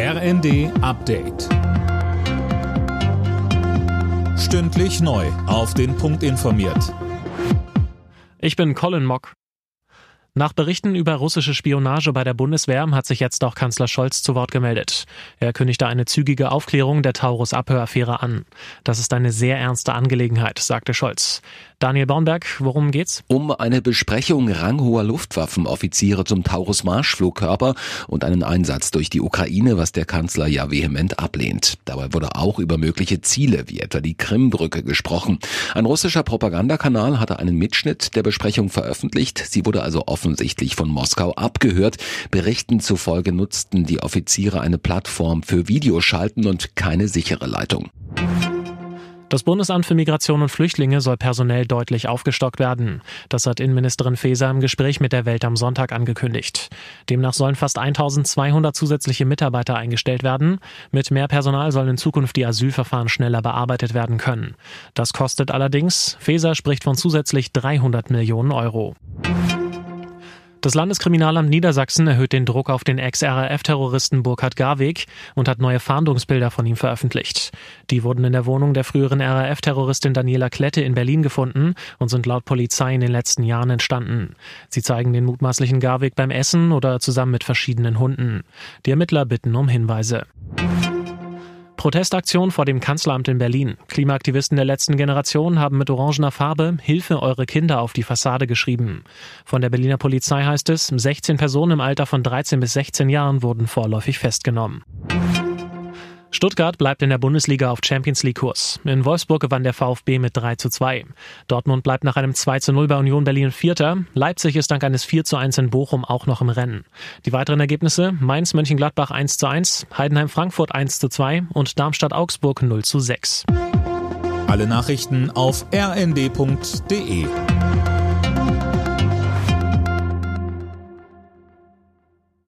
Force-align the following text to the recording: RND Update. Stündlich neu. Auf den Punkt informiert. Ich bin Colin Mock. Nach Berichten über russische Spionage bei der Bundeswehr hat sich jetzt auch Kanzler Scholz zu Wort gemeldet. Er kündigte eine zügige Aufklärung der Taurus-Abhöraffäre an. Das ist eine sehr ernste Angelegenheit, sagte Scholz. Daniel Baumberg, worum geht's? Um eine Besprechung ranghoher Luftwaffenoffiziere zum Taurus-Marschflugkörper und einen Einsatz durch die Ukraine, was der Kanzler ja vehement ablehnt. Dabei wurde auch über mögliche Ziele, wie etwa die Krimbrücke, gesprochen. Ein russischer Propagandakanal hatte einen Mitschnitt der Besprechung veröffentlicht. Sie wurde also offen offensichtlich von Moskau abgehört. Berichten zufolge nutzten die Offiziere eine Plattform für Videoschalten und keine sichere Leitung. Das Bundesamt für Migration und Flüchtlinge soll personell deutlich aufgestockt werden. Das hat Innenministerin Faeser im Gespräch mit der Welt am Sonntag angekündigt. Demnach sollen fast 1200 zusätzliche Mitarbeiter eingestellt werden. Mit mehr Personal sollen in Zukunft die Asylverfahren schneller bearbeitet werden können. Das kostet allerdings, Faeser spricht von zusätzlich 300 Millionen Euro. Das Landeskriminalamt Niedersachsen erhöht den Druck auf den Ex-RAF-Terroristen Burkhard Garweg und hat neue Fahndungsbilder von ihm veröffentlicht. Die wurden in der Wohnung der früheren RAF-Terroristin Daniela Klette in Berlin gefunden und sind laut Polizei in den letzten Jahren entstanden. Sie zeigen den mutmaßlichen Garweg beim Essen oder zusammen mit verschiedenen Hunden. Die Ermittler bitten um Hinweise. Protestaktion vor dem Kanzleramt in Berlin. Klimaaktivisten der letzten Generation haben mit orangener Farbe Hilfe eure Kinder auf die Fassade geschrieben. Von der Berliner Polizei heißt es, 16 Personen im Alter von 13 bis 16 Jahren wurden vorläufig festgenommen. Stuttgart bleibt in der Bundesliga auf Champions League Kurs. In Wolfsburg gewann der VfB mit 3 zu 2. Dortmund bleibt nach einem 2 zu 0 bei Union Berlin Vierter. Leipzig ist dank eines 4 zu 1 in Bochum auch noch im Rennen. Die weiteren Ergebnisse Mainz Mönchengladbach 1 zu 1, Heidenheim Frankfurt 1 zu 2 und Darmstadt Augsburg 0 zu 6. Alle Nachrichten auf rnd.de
RND 0.00 0.70
Update. 0.80 1.48
Stündlich 4.38 5.00
neu. 5.00 5.26
Auf 5.48 5.74
den 5.74 5.96
Punkt 5.96 6.22
informiert. 6.22 6.94
Ich 8.38 8.54
bin 8.54 8.76
Colin 8.76 9.04
Mock. 9.04 9.32
Nach 10.34 10.52
Berichten 10.52 10.94
über 10.94 11.14
russische 11.14 11.52
Spionage 11.52 12.12
bei 12.12 12.22
der 12.22 12.32
Bundeswehr 12.32 12.88
hat 12.92 13.06
sich 13.06 13.18
jetzt 13.18 13.42
auch 13.42 13.56
Kanzler 13.56 13.88
Scholz 13.88 14.22
zu 14.22 14.36
Wort 14.36 14.52
gemeldet. 14.52 15.04
Er 15.40 15.52
kündigte 15.52 15.88
eine 15.88 16.04
zügige 16.04 16.52
Aufklärung 16.52 17.02
der 17.02 17.12
Taurus-Abhöraffäre 17.12 18.22
an. 18.22 18.44
Das 18.84 19.00
ist 19.00 19.12
eine 19.12 19.32
sehr 19.32 19.58
ernste 19.58 19.94
Angelegenheit, 19.94 20.60
sagte 20.60 20.94
Scholz. 20.94 21.42
Daniel 21.78 22.06
Baumberg, 22.06 22.46
worum 22.60 22.90
geht's? 22.90 23.24
Um 23.28 23.50
eine 23.50 23.82
Besprechung 23.82 24.50
ranghoher 24.50 25.04
Luftwaffenoffiziere 25.04 26.24
zum 26.24 26.44
Taurus-Marschflugkörper 26.44 27.74
und 28.06 28.24
einen 28.24 28.42
Einsatz 28.42 28.90
durch 28.90 29.10
die 29.10 29.20
Ukraine, 29.20 29.76
was 29.76 29.92
der 29.92 30.04
Kanzler 30.04 30.46
ja 30.46 30.70
vehement 30.70 31.18
ablehnt. 31.18 31.78
Dabei 31.84 32.12
wurde 32.12 32.36
auch 32.36 32.58
über 32.58 32.78
mögliche 32.78 33.20
Ziele, 33.20 33.64
wie 33.68 33.80
etwa 33.80 34.00
die 34.00 34.14
Krimbrücke, 34.14 34.82
gesprochen. 34.82 35.38
Ein 35.74 35.86
russischer 35.86 36.22
Propagandakanal 36.22 37.20
hatte 37.20 37.38
einen 37.38 37.56
Mitschnitt 37.56 38.14
der 38.16 38.22
Besprechung 38.22 38.70
veröffentlicht. 38.70 39.38
Sie 39.38 39.64
wurde 39.64 39.82
also 39.82 40.04
offen 40.06 40.28
offensichtlich 40.28 40.76
von 40.76 40.90
Moskau 40.90 41.32
abgehört. 41.32 41.96
Berichten 42.30 42.80
zufolge 42.80 43.32
nutzten 43.32 43.86
die 43.86 44.02
Offiziere 44.02 44.60
eine 44.60 44.76
Plattform 44.76 45.42
für 45.42 45.68
Videoschalten 45.68 46.46
und 46.46 46.76
keine 46.76 47.08
sichere 47.08 47.46
Leitung. 47.46 47.88
Das 49.28 49.42
Bundesamt 49.42 49.84
für 49.84 49.94
Migration 49.94 50.40
und 50.40 50.48
Flüchtlinge 50.48 51.02
soll 51.02 51.18
personell 51.18 51.66
deutlich 51.66 52.08
aufgestockt 52.08 52.58
werden. 52.58 53.02
Das 53.28 53.44
hat 53.44 53.60
Innenministerin 53.60 54.16
Faeser 54.16 54.48
im 54.48 54.60
Gespräch 54.60 55.00
mit 55.00 55.12
der 55.12 55.26
Welt 55.26 55.44
am 55.44 55.54
Sonntag 55.54 55.92
angekündigt. 55.92 56.70
Demnach 57.10 57.34
sollen 57.34 57.54
fast 57.54 57.76
1200 57.78 58.74
zusätzliche 58.74 59.26
Mitarbeiter 59.26 59.76
eingestellt 59.76 60.22
werden. 60.22 60.60
Mit 60.92 61.10
mehr 61.10 61.28
Personal 61.28 61.72
sollen 61.72 61.90
in 61.90 61.96
Zukunft 61.98 62.36
die 62.36 62.46
Asylverfahren 62.46 63.10
schneller 63.10 63.42
bearbeitet 63.42 63.92
werden 63.92 64.16
können. 64.16 64.54
Das 64.94 65.12
kostet 65.12 65.50
allerdings, 65.50 66.16
Faeser 66.20 66.54
spricht 66.54 66.84
von 66.84 66.96
zusätzlich 66.96 67.52
300 67.52 68.10
Millionen 68.10 68.50
Euro. 68.50 68.94
Das 70.60 70.74
Landeskriminalamt 70.74 71.48
Niedersachsen 71.48 72.08
erhöht 72.08 72.32
den 72.32 72.44
Druck 72.44 72.68
auf 72.68 72.82
den 72.82 72.98
Ex-RAF-Terroristen 72.98 74.24
Burkhard 74.24 74.56
Garweg 74.56 75.06
und 75.36 75.48
hat 75.48 75.60
neue 75.60 75.78
Fahndungsbilder 75.78 76.50
von 76.50 76.66
ihm 76.66 76.74
veröffentlicht. 76.74 77.52
Die 77.90 78.02
wurden 78.02 78.24
in 78.24 78.32
der 78.32 78.44
Wohnung 78.44 78.74
der 78.74 78.82
früheren 78.82 79.20
RAF-Terroristin 79.20 80.14
Daniela 80.14 80.50
Klette 80.50 80.80
in 80.80 80.94
Berlin 80.94 81.22
gefunden 81.22 81.74
und 81.98 82.08
sind 82.08 82.26
laut 82.26 82.44
Polizei 82.44 82.92
in 82.92 83.00
den 83.00 83.12
letzten 83.12 83.44
Jahren 83.44 83.70
entstanden. 83.70 84.34
Sie 84.68 84.82
zeigen 84.82 85.12
den 85.12 85.26
mutmaßlichen 85.26 85.78
Garweg 85.78 86.16
beim 86.16 86.30
Essen 86.30 86.72
oder 86.72 86.98
zusammen 86.98 87.32
mit 87.32 87.44
verschiedenen 87.44 88.00
Hunden. 88.00 88.42
Die 88.84 88.90
Ermittler 88.90 89.26
bitten 89.26 89.54
um 89.54 89.68
Hinweise. 89.68 90.26
Protestaktion 91.78 92.50
vor 92.50 92.64
dem 92.64 92.80
Kanzleramt 92.80 93.28
in 93.28 93.38
Berlin. 93.38 93.76
Klimaaktivisten 93.86 94.56
der 94.56 94.64
letzten 94.64 94.96
Generation 94.96 95.60
haben 95.60 95.78
mit 95.78 95.88
orangener 95.88 96.32
Farbe 96.32 96.76
Hilfe 96.82 97.22
eure 97.22 97.46
Kinder 97.46 97.80
auf 97.80 97.92
die 97.92 98.02
Fassade 98.02 98.48
geschrieben. 98.48 99.04
Von 99.44 99.62
der 99.62 99.70
Berliner 99.70 99.96
Polizei 99.96 100.42
heißt 100.42 100.70
es, 100.70 100.88
16 100.88 101.36
Personen 101.36 101.72
im 101.72 101.80
Alter 101.80 102.04
von 102.04 102.24
13 102.24 102.58
bis 102.58 102.72
16 102.72 103.08
Jahren 103.08 103.42
wurden 103.42 103.68
vorläufig 103.68 104.18
festgenommen. 104.18 104.82
Stuttgart 106.38 106.78
bleibt 106.78 107.02
in 107.02 107.10
der 107.10 107.18
Bundesliga 107.18 107.68
auf 107.68 107.80
Champions 107.82 108.22
League 108.22 108.38
Kurs. 108.38 108.78
In 108.84 109.04
Wolfsburg 109.04 109.40
gewann 109.40 109.64
der 109.64 109.72
VfB 109.72 110.20
mit 110.20 110.36
3 110.36 110.54
zu 110.54 110.68
2. 110.70 111.04
Dortmund 111.48 111.82
bleibt 111.82 112.04
nach 112.04 112.14
einem 112.14 112.32
2 112.32 112.60
zu 112.60 112.72
0 112.72 112.86
bei 112.86 112.96
Union 112.96 113.24
Berlin 113.24 113.50
Vierter. 113.50 114.04
Leipzig 114.14 114.54
ist 114.54 114.70
dank 114.70 114.84
eines 114.84 115.02
4 115.04 115.24
zu 115.24 115.36
1 115.36 115.58
in 115.58 115.70
Bochum 115.70 116.04
auch 116.04 116.26
noch 116.26 116.40
im 116.40 116.48
Rennen. 116.48 116.84
Die 117.26 117.32
weiteren 117.32 117.58
Ergebnisse 117.58 118.12
Mainz 118.20 118.54
Mönchengladbach 118.54 119.10
1 119.10 119.36
zu 119.36 119.48
1, 119.48 119.88
Heidenheim 119.98 120.28
Frankfurt 120.28 120.72
1 120.72 121.00
zu 121.00 121.08
2 121.08 121.42
und 121.54 121.76
Darmstadt 121.76 122.12
Augsburg 122.12 122.62
0 122.62 122.84
zu 122.84 123.00
6. 123.00 123.42
Alle 124.46 124.68
Nachrichten 124.68 125.32
auf 125.32 125.66
rnd.de 125.74 127.26